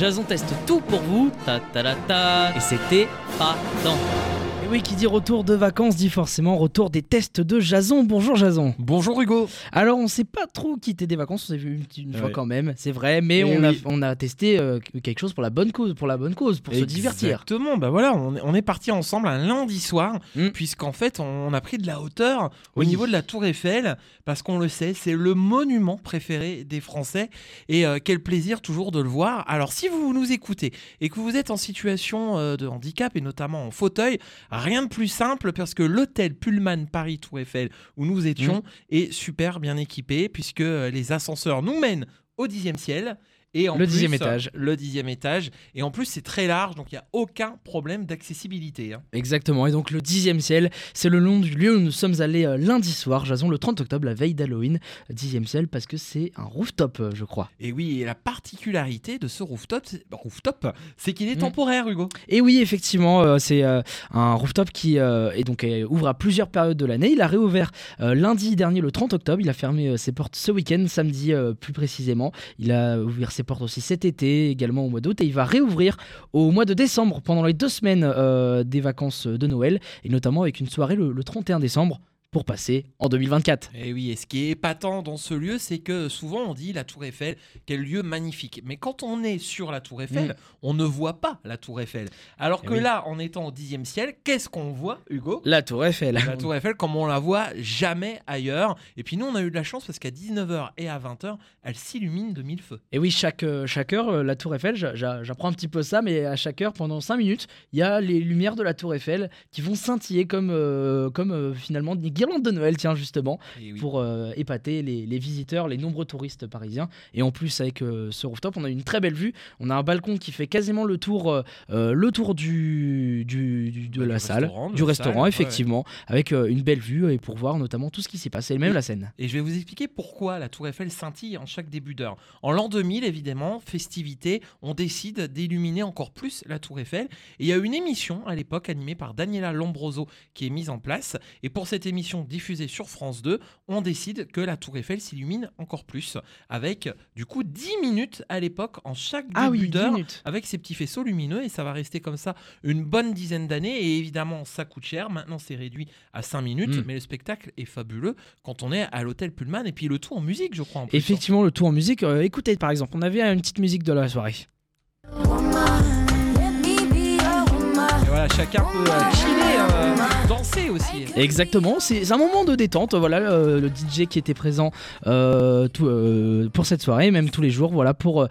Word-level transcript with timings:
Jason 0.00 0.22
teste 0.22 0.54
tout 0.66 0.80
pour 0.80 1.00
vous, 1.00 1.30
ta 1.44 1.60
ta 1.60 1.82
ta 1.82 1.94
ta, 1.94 2.56
et 2.56 2.60
c'était 2.60 3.06
pas 3.38 3.54
tant. 3.84 4.39
Oui, 4.70 4.82
qui 4.82 4.94
dit 4.94 5.06
retour 5.08 5.42
de 5.42 5.52
vacances 5.54 5.96
dit 5.96 6.08
forcément 6.08 6.56
retour 6.56 6.90
des 6.90 7.02
tests 7.02 7.40
de 7.40 7.58
Jason. 7.58 8.04
Bonjour 8.04 8.36
Jason. 8.36 8.72
Bonjour 8.78 9.20
Hugo. 9.20 9.48
Alors 9.72 9.98
on 9.98 10.06
s'est 10.06 10.22
pas 10.22 10.46
trop 10.46 10.76
quitté 10.76 11.08
des 11.08 11.16
vacances, 11.16 11.46
on 11.46 11.54
s'est 11.54 11.56
vu 11.58 11.80
une, 11.98 12.12
fois 12.14 12.26
Ouais. 12.26 12.32
quand 12.32 12.46
même, 12.46 12.72
c'est 12.76 12.92
vrai, 12.92 13.20
mais 13.20 13.38
Eh 13.40 13.44
on, 13.44 13.64
a, 13.64 13.70
oui. 13.70 13.82
on 13.84 14.00
a 14.00 14.14
testé 14.14 14.60
euh, 14.60 14.78
quelque 15.02 15.18
chose 15.18 15.32
pour 15.32 15.42
la 15.42 15.50
bonne 15.50 15.72
cause, 15.72 15.94
pour 15.94 16.06
la 16.06 16.16
bonne 16.16 16.36
cause, 16.36 16.60
pour 16.60 16.72
se 16.72 16.84
divertir. 16.84 17.30
Exactement, 17.30 17.78
bah 17.78 17.90
voilà, 17.90 18.14
on 18.14 18.36
est, 18.36 18.40
on 18.44 18.54
est 18.54 18.62
parti 18.62 18.92
ensemble 18.92 19.26
un 19.26 19.44
lundi 19.44 19.80
soir, 19.80 20.20
Mm. 20.36 20.50
puisqu'en 20.50 20.92
fait 20.92 21.18
on 21.18 21.52
a 21.52 21.60
pris 21.60 21.76
de 21.78 21.86
la 21.88 22.00
hauteur 22.00 22.50
au 22.76 22.80
Oui. 22.80 22.86
niveau 22.86 23.08
de 23.08 23.12
la 23.12 23.22
Tour 23.22 23.44
Eiffel, 23.44 23.96
parce 24.24 24.42
qu'on 24.42 24.58
le 24.58 24.68
sait, 24.68 24.94
c'est 24.94 25.14
le 25.16 25.34
monument 25.34 25.96
préféré 25.96 26.62
des 26.62 26.80
Français, 26.80 27.28
et 27.68 27.86
euh, 27.86 27.98
quel 28.02 28.20
plaisir 28.22 28.60
toujours 28.60 28.92
de 28.92 29.00
le 29.00 29.08
voir. 29.08 29.44
Alors 29.48 29.72
si 29.72 29.88
vous 29.88 30.12
nous 30.14 30.30
écoutez 30.30 30.72
et 31.00 31.08
que 31.08 31.18
vous 31.18 31.36
êtes 31.36 31.50
en 31.50 31.56
situation 31.56 32.38
euh, 32.38 32.56
de 32.56 32.68
handicap, 32.68 33.16
et 33.16 33.20
notamment 33.20 33.64
en 33.66 33.72
fauteuil, 33.72 34.18
rien 34.60 34.82
de 34.84 34.88
plus 34.88 35.08
simple, 35.08 35.52
parce 35.52 35.74
que 35.74 35.82
l'hôtel 35.82 36.34
Pullman 36.34 36.86
Paris 36.86 37.18
Tour 37.18 37.40
Eiffel, 37.40 37.70
où 37.96 38.06
nous 38.06 38.26
étions, 38.26 38.58
Mm. 38.58 38.62
est 38.94 39.12
super 39.12 39.60
bien 39.60 39.76
équipé, 39.76 40.28
puisque 40.28 40.60
euh, 40.60 40.90
les 40.90 41.12
ascenseurs 41.12 41.62
nous 41.62 41.78
mènent 41.80 42.06
au 42.36 42.46
dixième 42.46 42.76
ciel. 42.76 43.18
Et 43.52 43.68
en 43.68 43.74
Le 43.76 43.84
plus, 43.84 43.92
dixième 43.92 44.14
étage. 44.14 44.50
Le 44.54 44.76
dixième 44.76 45.08
étage. 45.08 45.50
Et 45.74 45.82
en 45.82 45.90
plus, 45.90 46.04
c'est 46.04 46.20
très 46.22 46.46
large, 46.46 46.76
donc 46.76 46.92
il 46.92 46.94
n'y 46.94 46.98
a 47.00 47.04
aucun 47.12 47.56
problème 47.64 48.06
d'accessibilité. 48.06 48.94
hein. 48.94 49.02
Exactement, 49.12 49.66
et 49.66 49.72
donc 49.72 49.90
le 49.90 50.00
dixième 50.00 50.40
ciel, 50.40 50.70
c'est 50.94 51.08
le 51.08 51.18
nom 51.20 51.40
du 51.40 51.50
lieu 51.56 51.76
où 51.76 51.80
nous 51.80 51.90
sommes 51.90 52.20
allés 52.20 52.44
euh, 52.46 52.56
lundi 52.56 52.92
soir, 52.92 53.24
Jason, 53.24 53.48
le 53.48 53.58
30 53.58 53.80
octobre, 53.80 54.06
la 54.06 54.14
veille 54.14 54.34
d'Halloween, 54.34 54.78
dixième 55.10 55.46
ciel, 55.46 55.66
parce 55.66 55.86
que 55.86 55.96
c'est 55.96 56.30
un 56.36 56.44
rooftop, 56.44 57.00
euh, 57.00 57.10
je 57.14 57.24
crois. 57.24 57.50
Et 57.58 57.72
oui, 57.72 58.00
et 58.00 58.04
la 58.04 58.14
particularité 58.14 59.18
de 59.18 59.26
ce 59.26 59.42
rooftop, 59.42 59.82
c'est, 59.84 60.08
bah, 60.08 60.18
rooftop, 60.22 60.68
c'est 60.96 61.12
qu'il 61.12 61.28
est 61.28 61.34
Mm. 61.36 61.40
temporaire, 61.40 61.88
Hugo. 61.88 62.08
Et 62.28 62.40
oui, 62.40 62.58
effectivement, 62.60 63.22
euh, 63.22 63.38
c'est 63.38 63.62
un 63.62 64.34
rooftop 64.34 64.70
qui 64.70 64.96
est 64.96 65.44
donc, 65.44 65.66
ouvre 65.88 66.06
à 66.08 66.14
plusieurs 66.14 66.48
périodes 66.48 66.76
de 66.76 66.86
l'année. 66.86 67.10
Il 67.12 67.20
a 67.20 67.26
réouvert 67.26 67.72
lundi 67.98 68.54
dernier, 68.56 68.80
le 68.80 68.90
30 68.92 69.12
octobre. 69.12 69.40
Il 69.40 69.48
a 69.48 69.52
fermé 69.52 69.96
ses 69.96 70.12
portes 70.12 70.36
ce 70.36 70.52
week-end, 70.52 70.84
samedi 70.88 71.32
plus 71.60 71.72
précisément. 71.72 72.32
Il 72.58 72.72
a 72.72 72.98
ouvert 72.98 73.32
ses 73.32 73.39
portes 73.42 73.62
aussi 73.62 73.80
cet 73.80 74.04
été, 74.04 74.50
également 74.50 74.84
au 74.84 74.88
mois 74.88 75.00
d'août. 75.00 75.20
Et 75.20 75.24
il 75.24 75.32
va 75.32 75.44
réouvrir 75.44 75.96
au 76.32 76.50
mois 76.50 76.64
de 76.64 76.74
décembre, 76.74 77.20
pendant 77.20 77.44
les 77.44 77.52
deux 77.52 77.68
semaines 77.68 78.04
euh, 78.04 78.64
des 78.64 78.80
vacances 78.80 79.26
de 79.26 79.46
Noël. 79.46 79.80
Et 80.04 80.08
notamment 80.08 80.42
avec 80.42 80.60
une 80.60 80.68
soirée 80.68 80.96
le 80.96 81.22
31 81.22 81.60
décembre 81.60 82.00
pour 82.30 82.44
passer 82.44 82.86
en 83.00 83.08
2024. 83.08 83.70
Et 83.74 83.92
oui, 83.92 84.10
et 84.10 84.16
ce 84.16 84.24
qui 84.26 84.44
est 84.44 84.50
épatant 84.50 85.02
dans 85.02 85.16
ce 85.16 85.34
lieu, 85.34 85.58
c'est 85.58 85.78
que 85.80 86.08
souvent 86.08 86.38
on 86.42 86.54
dit 86.54 86.72
la 86.72 86.84
Tour 86.84 87.04
Eiffel, 87.04 87.36
quel 87.66 87.80
lieu 87.82 88.02
magnifique. 88.04 88.62
Mais 88.64 88.76
quand 88.76 89.02
on 89.02 89.24
est 89.24 89.38
sur 89.38 89.72
la 89.72 89.80
Tour 89.80 90.02
Eiffel, 90.02 90.28
Mm. 90.30 90.34
on 90.62 90.74
ne 90.74 90.84
voit 90.84 91.20
pas 91.20 91.40
la 91.44 91.56
Tour 91.56 91.80
Eiffel. 91.80 92.08
Alors 92.38 92.60
Eh 92.64 92.66
que 92.68 92.72
oui. 92.74 92.80
là, 92.80 93.04
en 93.06 93.18
étant 93.18 93.46
au 93.46 93.50
dixième 93.50 93.84
ciel, 93.84 94.14
qu'est-ce 94.22 94.48
qu'on 94.48 94.70
voit, 94.70 95.00
Hugo? 95.10 95.42
La 95.44 95.62
Tour 95.62 95.84
Eiffel. 95.84 96.14
La 96.24 96.36
Tour 96.36 96.54
Eiffel, 96.54 96.74
comme 96.74 96.94
on 96.94 97.06
la 97.06 97.18
voit 97.18 97.48
jamais 97.56 98.20
ailleurs. 98.28 98.76
Et 98.96 99.02
puis 99.02 99.16
nous, 99.16 99.26
on 99.26 99.34
a 99.34 99.42
eu 99.42 99.50
de 99.50 99.54
la 99.56 99.64
chance 99.64 99.84
parce 99.84 99.98
qu'à 99.98 100.10
19h 100.10 100.70
et 100.78 100.88
à 100.88 100.98
20h, 100.98 101.36
elle 101.64 101.74
s'illumine 101.74 102.32
de 102.32 102.42
mille 102.42 102.62
feux. 102.62 102.80
Et 102.92 102.98
oui, 103.00 103.10
chaque, 103.10 103.42
euh, 103.42 103.66
chaque 103.66 103.92
heure, 103.92 104.08
euh, 104.08 104.22
la 104.22 104.36
Tour 104.36 104.54
Eiffel, 104.54 104.76
j'a- 104.76 104.94
j'a- 104.94 105.24
j'apprends 105.24 105.48
un 105.48 105.52
petit 105.52 105.68
peu 105.68 105.82
ça, 105.82 106.00
mais 106.00 106.24
à 106.26 106.36
chaque 106.36 106.62
heure, 106.62 106.72
pendant 106.72 107.00
5 107.00 107.16
minutes, 107.16 107.48
il 107.72 107.80
y 107.80 107.82
a 107.82 108.00
les 108.00 108.20
lumières 108.20 108.54
de 108.56 108.62
la 108.62 108.72
Tour 108.74 108.94
Eiffel 108.94 109.30
qui 109.50 109.60
vont 109.62 109.74
scintiller 109.74 110.26
comme, 110.26 110.50
euh, 110.50 111.10
comme 111.10 111.32
euh, 111.32 111.54
finalement 111.54 111.96
des 111.96 112.10
de 112.42 112.50
Noël, 112.50 112.76
tiens, 112.76 112.94
justement, 112.94 113.38
oui. 113.58 113.72
pour 113.74 113.98
euh, 113.98 114.32
épater 114.36 114.82
les, 114.82 115.06
les 115.06 115.18
visiteurs, 115.18 115.68
les 115.68 115.76
nombreux 115.76 116.04
touristes 116.04 116.46
parisiens. 116.46 116.88
Et 117.14 117.22
en 117.22 117.30
plus, 117.30 117.60
avec 117.60 117.82
euh, 117.82 118.10
ce 118.10 118.26
rooftop, 118.26 118.56
on 118.56 118.64
a 118.64 118.68
une 118.70 118.82
très 118.82 119.00
belle 119.00 119.14
vue. 119.14 119.32
On 119.58 119.70
a 119.70 119.74
un 119.74 119.82
balcon 119.82 120.16
qui 120.16 120.32
fait 120.32 120.46
quasiment 120.46 120.84
le 120.84 120.98
tour, 120.98 121.32
euh, 121.70 121.92
le 121.92 122.12
tour 122.12 122.34
du, 122.34 123.24
du- 123.24 123.70
du- 123.70 123.88
de 123.88 124.00
Bah, 124.00 124.06
la 124.06 124.14
du 124.14 124.20
salle, 124.20 124.44
restaurant, 124.44 124.70
du 124.70 124.82
restaurant, 124.82 125.12
salle, 125.14 125.22
ouais, 125.22 125.28
effectivement, 125.28 125.84
avec 126.06 126.30
une 126.32 126.62
belle 126.62 126.78
vue 126.80 127.12
et 127.12 127.18
pour 127.18 127.36
voir 127.36 127.58
notamment 127.58 127.90
tout 127.90 128.02
ce 128.02 128.08
qui 128.08 128.18
s'est 128.18 128.30
passé, 128.30 128.54
et 128.54 128.58
même 128.58 128.70
Et- 128.72 128.74
la 128.74 128.82
scène. 128.82 129.12
Et 129.18 129.28
je 129.28 129.34
vais 129.34 129.40
vous 129.40 129.54
expliquer 129.54 129.88
pourquoi 129.88 130.38
la 130.38 130.48
Tour 130.48 130.68
Eiffel 130.68 130.90
scintille 130.90 131.36
en 131.38 131.46
chaque 131.46 131.68
début 131.68 131.94
d'heure. 131.94 132.16
En 132.42 132.52
l'an 132.52 132.68
2000, 132.68 133.04
évidemment, 133.04 133.60
festivité, 133.60 134.42
on 134.62 134.74
décide 134.74 135.32
d'illuminer 135.32 135.82
encore 135.82 136.10
plus 136.10 136.42
la 136.46 136.58
Tour 136.58 136.80
Eiffel. 136.80 137.06
Et 137.38 137.44
il 137.44 137.46
y 137.46 137.52
a 137.52 137.56
une 137.56 137.74
émission 137.74 138.26
à 138.26 138.34
l'époque 138.34 138.68
animée 138.68 138.94
par 138.94 139.14
Daniela 139.14 139.52
Lombroso 139.52 140.06
qui 140.34 140.46
est 140.46 140.50
mise 140.50 140.70
en 140.70 140.78
place. 140.78 141.16
Et 141.42 141.48
pour 141.48 141.66
cette 141.66 141.86
émission 141.86 142.09
diffusée 142.24 142.68
sur 142.68 142.88
France 142.88 143.22
2, 143.22 143.40
on 143.68 143.80
décide 143.80 144.26
que 144.30 144.40
la 144.40 144.56
Tour 144.56 144.76
Eiffel 144.76 145.00
s'illumine 145.00 145.50
encore 145.58 145.84
plus. 145.84 146.16
Avec 146.48 146.88
du 147.16 147.26
coup 147.26 147.42
10 147.42 147.70
minutes 147.82 148.22
à 148.28 148.40
l'époque 148.40 148.78
en 148.84 148.94
chaque 148.94 149.26
début 149.26 149.34
Ah 149.40 149.50
oui, 149.50 149.60
10 149.60 149.68
d'heure 149.70 149.94
avec 150.24 150.46
ces 150.46 150.58
petits 150.58 150.74
faisceaux 150.74 151.02
lumineux 151.02 151.42
et 151.44 151.48
ça 151.48 151.64
va 151.64 151.72
rester 151.72 152.00
comme 152.00 152.16
ça 152.16 152.34
une 152.62 152.84
bonne 152.84 153.12
dizaine 153.14 153.46
d'années 153.46 153.80
et 153.80 153.98
évidemment 153.98 154.44
ça 154.44 154.64
coûte 154.64 154.84
cher 154.84 155.10
maintenant 155.10 155.38
c'est 155.38 155.54
réduit 155.56 155.88
à 156.12 156.22
5 156.22 156.40
minutes 156.42 156.76
Mm. 156.76 156.84
mais 156.86 156.94
le 156.94 157.00
spectacle 157.00 157.52
est 157.56 157.64
fabuleux 157.64 158.16
quand 158.42 158.62
on 158.62 158.72
est 158.72 158.86
à 158.92 159.02
l'hôtel 159.02 159.32
Pullman 159.32 159.64
et 159.64 159.72
puis 159.72 159.88
le 159.88 159.98
tout 159.98 160.14
en 160.14 160.20
musique 160.20 160.54
je 160.54 160.62
crois 160.62 160.82
en 160.82 160.86
plus. 160.86 160.96
Effectivement, 160.98 161.42
le 161.42 161.50
tour 161.50 161.68
en 161.68 161.72
musique. 161.72 162.02
euh, 162.02 162.22
écoutez, 162.22 162.56
par 162.56 162.70
exemple, 162.70 162.92
on 162.94 163.02
avait 163.02 163.20
une 163.22 163.40
petite 163.40 163.58
musique 163.58 163.82
de 163.82 163.92
la 163.92 164.08
soirée. 164.08 164.34
Voilà 168.20 168.34
chacun 168.36 168.60
peut 168.64 168.90
euh, 168.90 169.12
chiller 169.14 169.58
euh, 169.58 170.28
danser 170.28 170.68
aussi. 170.70 171.06
Exactement, 171.16 171.76
c'est 171.78 172.04
c'est 172.04 172.12
un 172.12 172.18
moment 172.18 172.44
de 172.44 172.54
détente. 172.54 172.94
Voilà, 172.94 173.16
euh, 173.18 173.60
le 173.60 173.68
DJ 173.68 174.06
qui 174.06 174.18
était 174.18 174.34
présent 174.34 174.72
tout, 175.04 175.90
pour 176.52 176.66
cette 176.66 176.82
soirée, 176.82 177.10
même 177.10 177.30
tous 177.30 177.40
les 177.40 177.50
jours, 177.50 177.72
voilà, 177.72 177.94
pour 177.94 178.26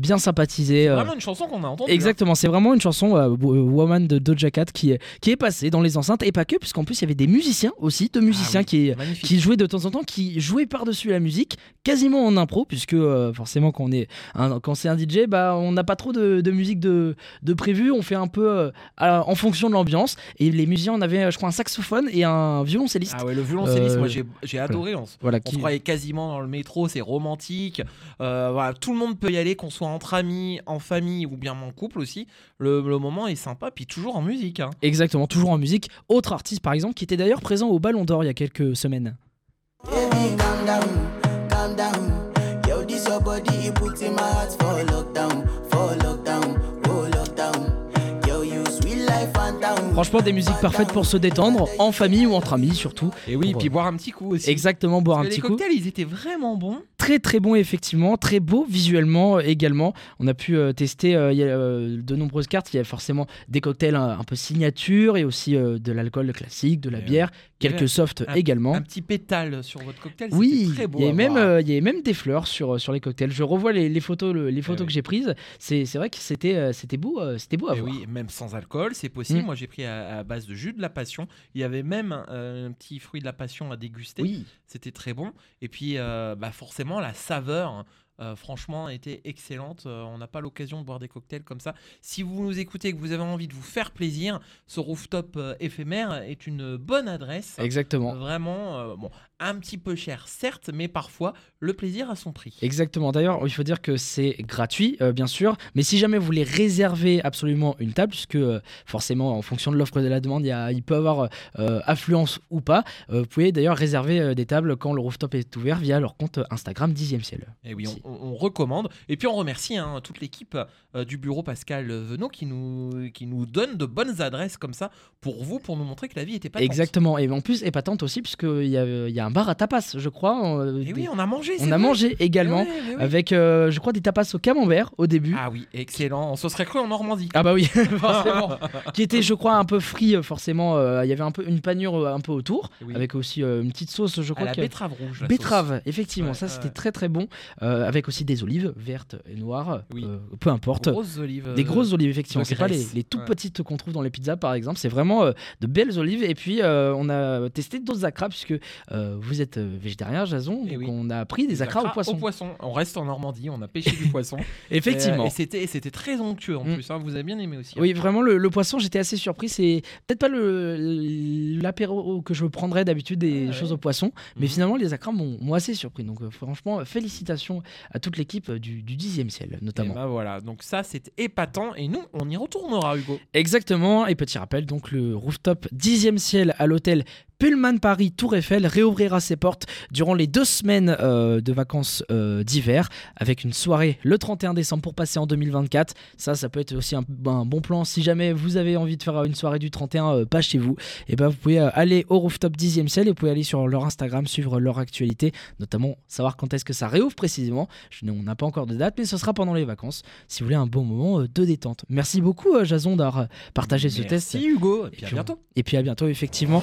bien 0.00 0.18
sympathiser. 0.18 0.88
euh, 0.88 0.96
Vraiment 0.96 1.14
une 1.14 1.20
chanson 1.20 1.46
qu'on 1.46 1.64
a 1.64 1.68
entendue. 1.68 1.90
hein. 1.90 1.94
Exactement, 1.94 2.34
c'est 2.34 2.48
vraiment 2.48 2.74
une 2.74 2.80
chanson 2.80 3.10
Wo- 3.40 3.54
Woman 3.54 4.06
de 4.06 4.18
Doja 4.18 4.50
Cat 4.50 4.66
qui 4.66 4.90
est, 4.92 5.00
qui 5.20 5.30
est 5.30 5.36
passée 5.36 5.70
dans 5.70 5.80
les 5.80 5.96
enceintes 5.96 6.22
et 6.22 6.32
pas 6.32 6.44
que, 6.44 6.56
puisqu'en 6.56 6.84
plus 6.84 6.98
il 6.98 7.02
y 7.02 7.04
avait 7.04 7.14
des 7.14 7.26
musiciens 7.26 7.72
aussi, 7.78 8.10
deux 8.12 8.20
musiciens 8.20 8.60
Ah 8.60 8.62
oui, 8.62 8.66
qui, 8.66 8.92
magnifique. 8.96 9.24
qui 9.26 9.40
jouaient 9.40 9.56
de 9.56 9.66
temps 9.66 9.84
en 9.86 9.90
temps, 9.90 10.02
qui 10.02 10.40
jouaient 10.40 10.66
par-dessus 10.66 11.08
la 11.08 11.20
musique, 11.20 11.56
quasiment 11.84 12.26
en 12.26 12.36
impro, 12.36 12.64
puisque 12.66 12.92
euh, 12.94 13.32
forcément 13.32 13.72
quand 13.72 13.84
on 13.84 13.92
est 13.92 14.08
un, 14.34 14.60
quand 14.60 14.74
c'est 14.74 14.88
un 14.88 14.98
DJ, 14.98 15.26
bah 15.28 15.54
on 15.56 15.72
n'a 15.72 15.84
pas 15.84 15.96
trop 15.96 16.12
de, 16.12 16.40
de 16.40 16.50
musique 16.50 16.80
de, 16.80 17.16
de 17.42 17.54
prévu, 17.54 17.90
on 17.90 18.02
fait 18.02 18.14
un 18.14 18.26
peu 18.28 18.48
euh, 18.48 18.70
à- 18.96 19.24
en 19.30 19.34
fonction 19.34 19.68
de 19.68 19.74
l'ambiance. 19.74 20.16
Et 20.38 20.50
les 20.50 20.66
musiciens, 20.66 20.92
on 20.94 21.00
avait, 21.00 21.24
euh, 21.24 21.30
je 21.30 21.36
crois, 21.36 21.48
un 21.48 21.52
saxophone 21.52 22.08
et 22.12 22.24
un 22.24 22.62
violoncelliste. 22.64 23.14
Ah 23.18 23.24
ouais, 23.24 23.34
le 23.34 23.42
violoncelliste, 23.42 23.96
Euh, 23.96 23.98
moi 23.98 24.08
j'ai 24.08 24.24
j'ai 24.42 24.58
adoré. 24.58 24.94
On, 24.94 25.04
Voilà, 25.20 25.38
on 25.38 25.40
qui, 25.48 25.54
se 25.54 25.58
croyait 25.58 25.80
quasiment 25.80 26.28
dans 26.28 26.40
le 26.40 26.48
métro, 26.48 26.88
c'est 26.88 27.00
romantique. 27.00 27.82
Euh, 28.20 28.50
voilà, 28.52 28.74
tout 28.74 28.92
le 28.92 28.98
monde 28.98 29.18
peut 29.18 29.30
y 29.30 29.36
aller, 29.38 29.54
qu'on 29.56 29.70
soit 29.70 29.88
entre 29.88 30.14
amis, 30.14 30.60
en 30.66 30.78
famille 30.78 31.26
ou 31.26 31.36
bien 31.36 31.52
en 31.52 31.70
couple 31.72 32.00
aussi. 32.00 32.26
Le, 32.58 32.80
le 32.82 32.98
moment 32.98 33.26
est 33.28 33.34
sympa, 33.36 33.70
puis 33.70 33.86
toujours 33.86 34.16
en 34.16 34.22
musique. 34.22 34.60
hein. 34.60 34.70
Exactement, 34.82 35.26
toujours 35.26 35.50
en 35.50 35.58
musique. 35.58 35.90
Autre 36.08 36.32
artiste, 36.32 36.60
par 36.60 36.72
exemple, 36.72 36.94
qui 36.94 37.04
était 37.04 37.16
d'ailleurs 37.16 37.40
présent 37.40 37.68
au 37.68 37.78
Ballon 37.78 38.04
d'Or 38.04 38.24
il 38.24 38.26
y 38.26 38.30
a 38.30 38.34
quelques 38.34 38.76
semaines. 38.76 39.16
Franchement, 49.92 50.20
des 50.20 50.32
musiques 50.32 50.58
parfaites 50.60 50.92
pour 50.92 51.04
se 51.06 51.16
détendre, 51.16 51.68
en 51.78 51.92
famille 51.92 52.26
ou 52.26 52.34
entre 52.34 52.54
amis 52.54 52.74
surtout. 52.74 53.10
Et 53.28 53.36
oui, 53.36 53.52
Pour- 53.52 53.60
puis 53.60 53.68
boire 53.68 53.86
un 53.86 53.96
petit 53.96 54.12
coup 54.12 54.32
aussi. 54.34 54.48
Exactement, 54.50 55.02
boire 55.02 55.18
un 55.18 55.24
petit 55.24 55.36
les 55.36 55.40
coup. 55.42 55.48
cocktails, 55.48 55.72
ils 55.72 55.86
étaient 55.86 56.04
vraiment 56.04 56.56
bons. 56.56 56.78
Très 57.00 57.18
très 57.18 57.40
bon 57.40 57.54
effectivement, 57.54 58.16
très 58.18 58.40
beau 58.40 58.66
visuellement 58.68 59.38
euh, 59.38 59.40
également. 59.40 59.94
On 60.18 60.26
a 60.26 60.34
pu 60.34 60.56
euh, 60.56 60.72
tester 60.74 61.16
euh, 61.16 61.32
y 61.32 61.42
a, 61.42 61.46
euh, 61.46 62.00
de 62.00 62.14
nombreuses 62.14 62.46
cartes. 62.46 62.72
Il 62.74 62.76
y 62.76 62.80
a 62.80 62.84
forcément 62.84 63.26
des 63.48 63.62
cocktails 63.62 63.94
un, 63.96 64.18
un 64.18 64.22
peu 64.24 64.36
signature 64.36 65.16
et 65.16 65.24
aussi 65.24 65.52
de 65.56 65.92
l'alcool 65.92 66.30
classique, 66.32 66.78
de 66.80 66.90
la 66.90 67.00
bière, 67.00 67.30
quelques 67.58 67.88
softs 67.88 68.24
un- 68.28 68.34
également. 68.34 68.74
Un 68.74 68.82
petit 68.82 69.00
pétale 69.00 69.64
sur 69.64 69.80
votre 69.82 70.00
cocktail, 70.00 70.28
Oui, 70.32 70.64
c'était 70.66 70.74
très 70.74 70.86
beau. 70.86 70.98
il 70.98 71.04
y, 71.06 71.08
avait 71.08 71.24
à 71.24 71.30
même, 71.30 71.60
il 71.62 71.68
y 71.68 71.72
avait 71.72 71.80
même 71.80 72.02
des 72.02 72.12
fleurs 72.14 72.46
sur, 72.46 72.78
sur 72.78 72.92
les 72.92 73.00
cocktails. 73.00 73.32
Je 73.32 73.42
revois 73.42 73.72
les, 73.72 73.88
les 73.88 74.00
photos, 74.00 74.34
le- 74.34 74.50
les 74.50 74.62
photos 74.62 74.82
oui. 74.82 74.86
que 74.88 74.92
j'ai 74.92 75.02
prises. 75.02 75.34
C'est 75.58 75.86
vrai 75.96 76.10
que 76.10 76.18
c'était 76.18 76.72
c'était 76.74 76.98
beau, 76.98 77.18
c'était 77.38 77.56
beau 77.56 77.70
à 77.70 77.76
Et 77.76 77.80
voir. 77.80 77.92
oui, 77.94 78.04
même 78.08 78.28
sans 78.28 78.54
alcool, 78.54 78.94
c'est 78.94 79.08
possible. 79.08 79.40
Mm. 79.40 79.46
Moi, 79.46 79.54
j'ai 79.54 79.66
pris 79.66 79.84
à, 79.84 80.18
à 80.18 80.22
base 80.22 80.46
de 80.46 80.54
jus 80.54 80.74
de 80.74 80.82
la 80.82 80.90
passion. 80.90 81.26
Il 81.54 81.62
y 81.62 81.64
avait 81.64 81.82
même 81.82 82.12
un 82.12 82.70
petit 82.72 82.98
fruit 82.98 83.20
de 83.20 83.24
la 83.26 83.32
passion 83.32 83.72
à 83.72 83.76
déguster. 83.78 84.20
Oui. 84.22 84.44
C'était 84.66 84.92
très 84.92 85.14
bon. 85.14 85.32
Et 85.62 85.68
puis, 85.68 85.96
bah, 85.96 86.50
forcément, 86.52 86.89
la 86.98 87.14
saveur 87.14 87.84
euh, 88.20 88.36
franchement, 88.36 88.88
était 88.88 89.20
excellente. 89.24 89.84
Euh, 89.86 90.02
on 90.04 90.18
n'a 90.18 90.26
pas 90.26 90.40
l'occasion 90.40 90.80
de 90.80 90.84
boire 90.86 90.98
des 90.98 91.08
cocktails 91.08 91.42
comme 91.42 91.60
ça. 91.60 91.74
Si 92.02 92.22
vous 92.22 92.42
nous 92.44 92.58
écoutez 92.58 92.88
et 92.88 92.92
que 92.92 92.98
vous 92.98 93.12
avez 93.12 93.22
envie 93.22 93.48
de 93.48 93.54
vous 93.54 93.62
faire 93.62 93.90
plaisir, 93.90 94.40
ce 94.66 94.80
rooftop 94.80 95.36
euh, 95.36 95.54
éphémère 95.60 96.12
est 96.22 96.46
une 96.46 96.76
bonne 96.76 97.08
adresse. 97.08 97.56
Exactement. 97.58 98.14
Vraiment, 98.14 98.78
euh, 98.78 98.96
bon, 98.96 99.10
un 99.38 99.54
petit 99.56 99.78
peu 99.78 99.94
cher, 99.94 100.28
certes, 100.28 100.70
mais 100.72 100.88
parfois 100.88 101.32
le 101.60 101.72
plaisir 101.74 102.10
a 102.10 102.16
son 102.16 102.32
prix. 102.32 102.56
Exactement. 102.62 103.12
D'ailleurs, 103.12 103.40
il 103.44 103.50
faut 103.50 103.62
dire 103.62 103.80
que 103.80 103.96
c'est 103.96 104.36
gratuit, 104.40 104.98
bien 105.14 105.26
sûr. 105.26 105.56
Mais 105.74 105.82
si 105.82 105.98
jamais 105.98 106.18
vous 106.18 106.26
voulez 106.26 106.42
réserver 106.42 107.22
absolument 107.22 107.74
une 107.78 107.92
table, 107.92 108.10
puisque 108.10 108.38
forcément, 108.86 109.36
en 109.36 109.42
fonction 109.42 109.70
de 109.72 109.76
l'offre 109.76 109.98
et 109.98 110.02
de 110.02 110.08
la 110.08 110.20
demande, 110.20 110.44
il, 110.44 110.48
y 110.48 110.52
a- 110.52 110.72
il 110.72 110.82
peut 110.82 110.94
avoir 110.96 111.28
euh, 111.58 111.80
affluence 111.84 112.40
ou 112.50 112.60
pas, 112.60 112.84
vous 113.08 113.24
pouvez 113.26 113.52
d'ailleurs 113.52 113.76
réserver 113.76 114.34
des 114.34 114.46
tables 114.46 114.76
quand 114.76 114.92
le 114.92 115.00
rooftop 115.00 115.34
est 115.34 115.56
ouvert 115.56 115.78
via 115.78 116.00
leur 116.00 116.16
compte 116.16 116.38
Instagram 116.50 116.92
10e 116.92 117.22
ciel. 117.22 117.46
Et 117.64 117.74
oui, 117.74 117.86
Si. 117.86 118.00
on, 118.04 118.09
on- 118.10 118.30
on 118.30 118.34
recommande. 118.34 118.88
Et 119.08 119.16
puis 119.16 119.26
on 119.28 119.34
remercie 119.34 119.76
hein, 119.76 120.00
toute 120.02 120.20
l'équipe 120.20 120.56
euh, 120.96 121.04
du 121.04 121.16
bureau 121.18 121.42
Pascal 121.42 121.90
Venot 121.90 122.28
qui 122.28 122.46
nous, 122.46 123.10
qui 123.14 123.26
nous 123.26 123.46
donne 123.46 123.76
de 123.76 123.86
bonnes 123.86 124.20
adresses 124.20 124.56
comme 124.56 124.74
ça 124.74 124.90
pour 125.20 125.44
vous, 125.44 125.58
pour 125.58 125.76
nous 125.76 125.84
montrer 125.84 126.08
que 126.08 126.16
la 126.16 126.24
vie 126.24 126.34
était 126.34 126.48
pas 126.50 126.60
Exactement. 126.60 127.18
Et 127.18 127.28
en 127.30 127.40
plus, 127.40 127.62
épatante 127.62 128.02
aussi, 128.02 128.22
puisqu'il 128.22 128.66
y 128.68 128.76
a, 128.76 129.08
y 129.08 129.20
a 129.20 129.26
un 129.26 129.30
bar 129.30 129.48
à 129.48 129.54
tapas, 129.54 129.94
je 129.96 130.08
crois. 130.08 130.58
euh, 130.60 130.80
Et 130.80 130.84
des- 130.86 130.92
oui, 130.92 131.08
on 131.12 131.18
a 131.18 131.26
mangé. 131.26 131.52
on 131.60 131.64
a 131.64 131.68
vrai. 131.68 131.78
mangé 131.78 132.16
également. 132.20 132.62
Ouais, 132.62 132.68
ouais, 132.68 132.96
ouais. 132.96 133.02
Avec, 133.02 133.32
euh, 133.32 133.70
je 133.70 133.78
crois, 133.80 133.92
des 133.92 134.00
tapas 134.00 134.34
au 134.34 134.38
camembert 134.38 134.90
au 134.98 135.06
début. 135.06 135.36
Ah 135.38 135.50
oui, 135.50 135.66
excellent. 135.74 136.32
On 136.32 136.36
se 136.36 136.48
serait 136.48 136.64
cru 136.64 136.78
en 136.78 136.88
Normandie. 136.88 137.28
Ah 137.34 137.42
bah 137.42 137.52
oui, 137.54 137.64
forcément. 137.98 138.50
qui 138.94 139.02
était, 139.02 139.22
je 139.22 139.34
crois, 139.34 139.56
un 139.56 139.64
peu 139.64 139.80
frit, 139.80 140.16
euh, 140.16 140.22
forcément. 140.22 140.76
euh, 140.76 141.04
Il 141.04 141.08
y 141.08 141.12
avait 141.12 141.22
un 141.22 141.30
peu 141.32 141.46
une 141.46 141.60
panure 141.60 141.94
euh, 141.96 142.14
un 142.14 142.20
peu 142.20 142.32
autour, 142.32 142.70
Oui. 142.84 142.94
avec 142.94 143.14
aussi 143.14 143.42
euh, 143.42 143.62
une 143.62 143.70
petite 143.70 143.90
sauce, 143.90 144.20
je 144.20 144.32
à 144.32 144.34
crois. 144.34 144.46
la 144.46 144.54
que- 144.54 144.60
betterave 144.60 144.92
rouge. 144.92 145.20
la 145.22 145.28
Betterave, 145.28 145.82
effectivement, 145.86 146.34
ça 146.34 146.48
c'était 146.48 146.70
très 146.70 146.92
très 146.92 147.08
bon, 147.08 147.28
euh, 147.62 147.86
avec 148.00 148.08
aussi 148.08 148.24
des 148.24 148.42
olives 148.42 148.72
vertes 148.76 149.16
et 149.30 149.34
noires, 149.36 149.82
Oui. 149.92 150.04
euh, 150.06 150.18
peu 150.40 150.48
importe. 150.50 150.88
Grosses 150.88 151.18
olives. 151.18 151.52
Des 151.54 151.62
euh, 151.62 151.66
grosses 151.66 151.92
olives, 151.92 152.08
effectivement. 152.10 152.44
C'est 152.44 152.54
pas 152.56 152.66
les, 152.66 152.86
les 152.94 153.04
toutes 153.04 153.20
Ouais. 153.20 153.26
petites 153.26 153.62
qu'on 153.62 153.76
trouve 153.76 153.92
dans 153.92 154.00
les 154.02 154.08
pizzas, 154.10 154.36
par 154.36 154.54
exemple. 154.54 154.78
C'est 154.78 154.88
vraiment 154.88 155.24
euh, 155.24 155.32
de 155.60 155.66
belles 155.66 155.98
olives. 155.98 156.22
Et 156.24 156.34
puis, 156.34 156.60
on 156.64 157.08
a 157.10 157.48
testé 157.50 157.78
d'autres 157.78 158.04
acras, 158.06 158.28
puisque 158.30 158.54
vous 158.90 159.42
êtes 159.42 159.58
végétarien, 159.58 160.24
Jason. 160.24 160.62
Eh 160.66 160.70
Donc, 160.70 160.78
oui. 160.78 160.86
on 160.88 161.10
a 161.10 161.24
pris 161.26 161.42
des, 161.42 161.48
des 161.54 161.62
acras, 161.62 161.82
au 162.06 162.14
poisson. 162.16 162.48
On 162.60 162.72
reste 162.72 162.96
en 162.96 163.04
Normandie, 163.04 163.50
on 163.50 163.60
a 163.62 163.68
pêché 163.68 163.90
du 163.96 164.06
poisson. 164.08 164.36
Effectivement. 164.70 165.24
Et, 165.24 165.28
et 165.28 165.30
c'était, 165.30 165.62
et 165.62 165.66
c'était 165.66 165.90
très 165.90 166.18
onctueux 166.20 166.56
en 166.56 166.64
Mm. 166.64 166.74
plus. 166.74 166.90
hein. 166.90 166.98
Vous 167.02 167.14
avez 167.14 167.22
bien 167.22 167.38
aimé 167.38 167.56
aussi. 167.58 167.74
hein. 167.76 167.82
Oui, 167.82 167.92
vraiment, 167.92 168.22
le, 168.22 168.38
le 168.38 168.50
poisson, 168.50 168.78
j'étais 168.78 168.98
assez 168.98 169.16
surpris. 169.16 169.48
C'est 169.48 169.82
peut-être 170.06 170.20
pas 170.20 170.28
l'apéro 171.62 172.22
que 172.22 172.34
je 172.34 172.46
prendrais 172.46 172.84
d'habitude 172.84 173.18
des 173.18 173.44
Ah 173.44 173.46
ouais. 173.48 173.52
choses 173.52 173.72
au 173.72 173.76
poisson, 173.76 174.12
mais 174.36 174.42
Mhm. 174.46 174.48
finalement, 174.52 174.76
les 174.76 174.92
acras 174.92 175.12
m'ont 175.12 175.38
m'ont 175.40 175.54
assez 175.54 175.74
surpris. 175.74 176.04
Donc, 176.04 176.20
euh, 176.22 176.30
franchement, 176.30 176.84
félicitations 176.84 177.62
à 177.90 177.98
toute 177.98 178.16
l'équipe 178.16 178.48
euh, 178.50 178.58
du, 178.58 178.82
du 178.82 178.96
10e 178.96 179.30
ciel, 179.30 179.58
Et 179.60 179.64
notamment. 179.64 179.94
bah 179.94 180.06
voilà, 180.06 180.40
donc 180.40 180.62
ça 180.62 180.82
c'est 180.82 181.12
épatant 181.18 181.74
et 181.74 181.88
nous 181.88 182.02
on 182.12 182.28
y 182.30 182.36
retournera 182.36 182.96
Hugo. 182.96 183.18
Exactement, 183.34 184.06
et 184.06 184.14
petit 184.14 184.38
rappel, 184.38 184.66
donc 184.66 184.90
le 184.90 185.16
rooftop 185.16 185.66
10e 185.74 186.18
ciel 186.18 186.54
à 186.58 186.66
l'hôtel 186.66 187.04
Pullman 187.40 187.78
Paris 187.78 188.12
Tour 188.12 188.36
Eiffel 188.36 188.66
réouvrira 188.66 189.18
ses 189.18 189.34
portes 189.34 189.64
durant 189.90 190.12
les 190.12 190.26
deux 190.26 190.44
semaines 190.44 190.94
euh, 191.00 191.40
de 191.40 191.52
vacances 191.54 192.04
euh, 192.10 192.44
d'hiver 192.44 192.90
avec 193.16 193.44
une 193.44 193.54
soirée 193.54 193.98
le 194.02 194.18
31 194.18 194.52
décembre 194.52 194.82
pour 194.82 194.92
passer 194.94 195.18
en 195.18 195.26
2024. 195.26 195.94
Ça, 196.18 196.34
ça 196.34 196.50
peut 196.50 196.60
être 196.60 196.76
aussi 196.76 196.94
un, 196.94 197.04
un 197.24 197.46
bon 197.46 197.62
plan 197.62 197.84
si 197.84 198.02
jamais 198.02 198.34
vous 198.34 198.58
avez 198.58 198.76
envie 198.76 198.98
de 198.98 199.02
faire 199.02 199.24
une 199.24 199.34
soirée 199.34 199.58
du 199.58 199.70
31 199.70 200.10
euh, 200.10 200.24
pas 200.26 200.42
chez 200.42 200.58
vous. 200.58 200.76
Et 201.08 201.16
ben 201.16 201.28
vous 201.28 201.36
pouvez 201.36 201.58
aller 201.58 202.04
au 202.10 202.18
rooftop 202.18 202.58
10e 202.58 202.88
ciel 202.88 203.06
et 203.06 203.10
vous 203.10 203.14
pouvez 203.14 203.30
aller 203.30 203.42
sur 203.42 203.66
leur 203.66 203.86
Instagram 203.86 204.26
suivre 204.26 204.60
leur 204.60 204.78
actualité, 204.78 205.32
notamment 205.60 205.96
savoir 206.08 206.36
quand 206.36 206.52
est-ce 206.52 206.66
que 206.66 206.74
ça 206.74 206.88
réouvre 206.88 207.14
précisément. 207.14 207.68
Je, 207.88 208.04
on 208.10 208.22
n'a 208.22 208.36
pas 208.36 208.44
encore 208.44 208.66
de 208.66 208.74
date, 208.74 208.96
mais 208.98 209.06
ce 209.06 209.16
sera 209.16 209.32
pendant 209.32 209.54
les 209.54 209.64
vacances 209.64 210.02
si 210.28 210.40
vous 210.42 210.48
voulez 210.48 210.56
un 210.56 210.66
bon 210.66 210.84
moment 210.84 211.20
euh, 211.20 211.26
de 211.34 211.44
détente. 211.46 211.86
Merci 211.88 212.20
beaucoup 212.20 212.54
euh, 212.54 212.66
Jason 212.66 212.96
d'avoir 212.96 213.28
partagé 213.54 213.88
ce 213.88 214.02
test. 214.02 214.34
Merci 214.34 214.46
Hugo, 214.46 214.88
et 214.88 214.90
puis 214.90 215.06
à 215.06 215.08
bientôt. 215.08 215.38
Et 215.56 215.62
puis 215.62 215.78
à 215.78 215.82
bientôt, 215.82 216.06
effectivement. 216.06 216.62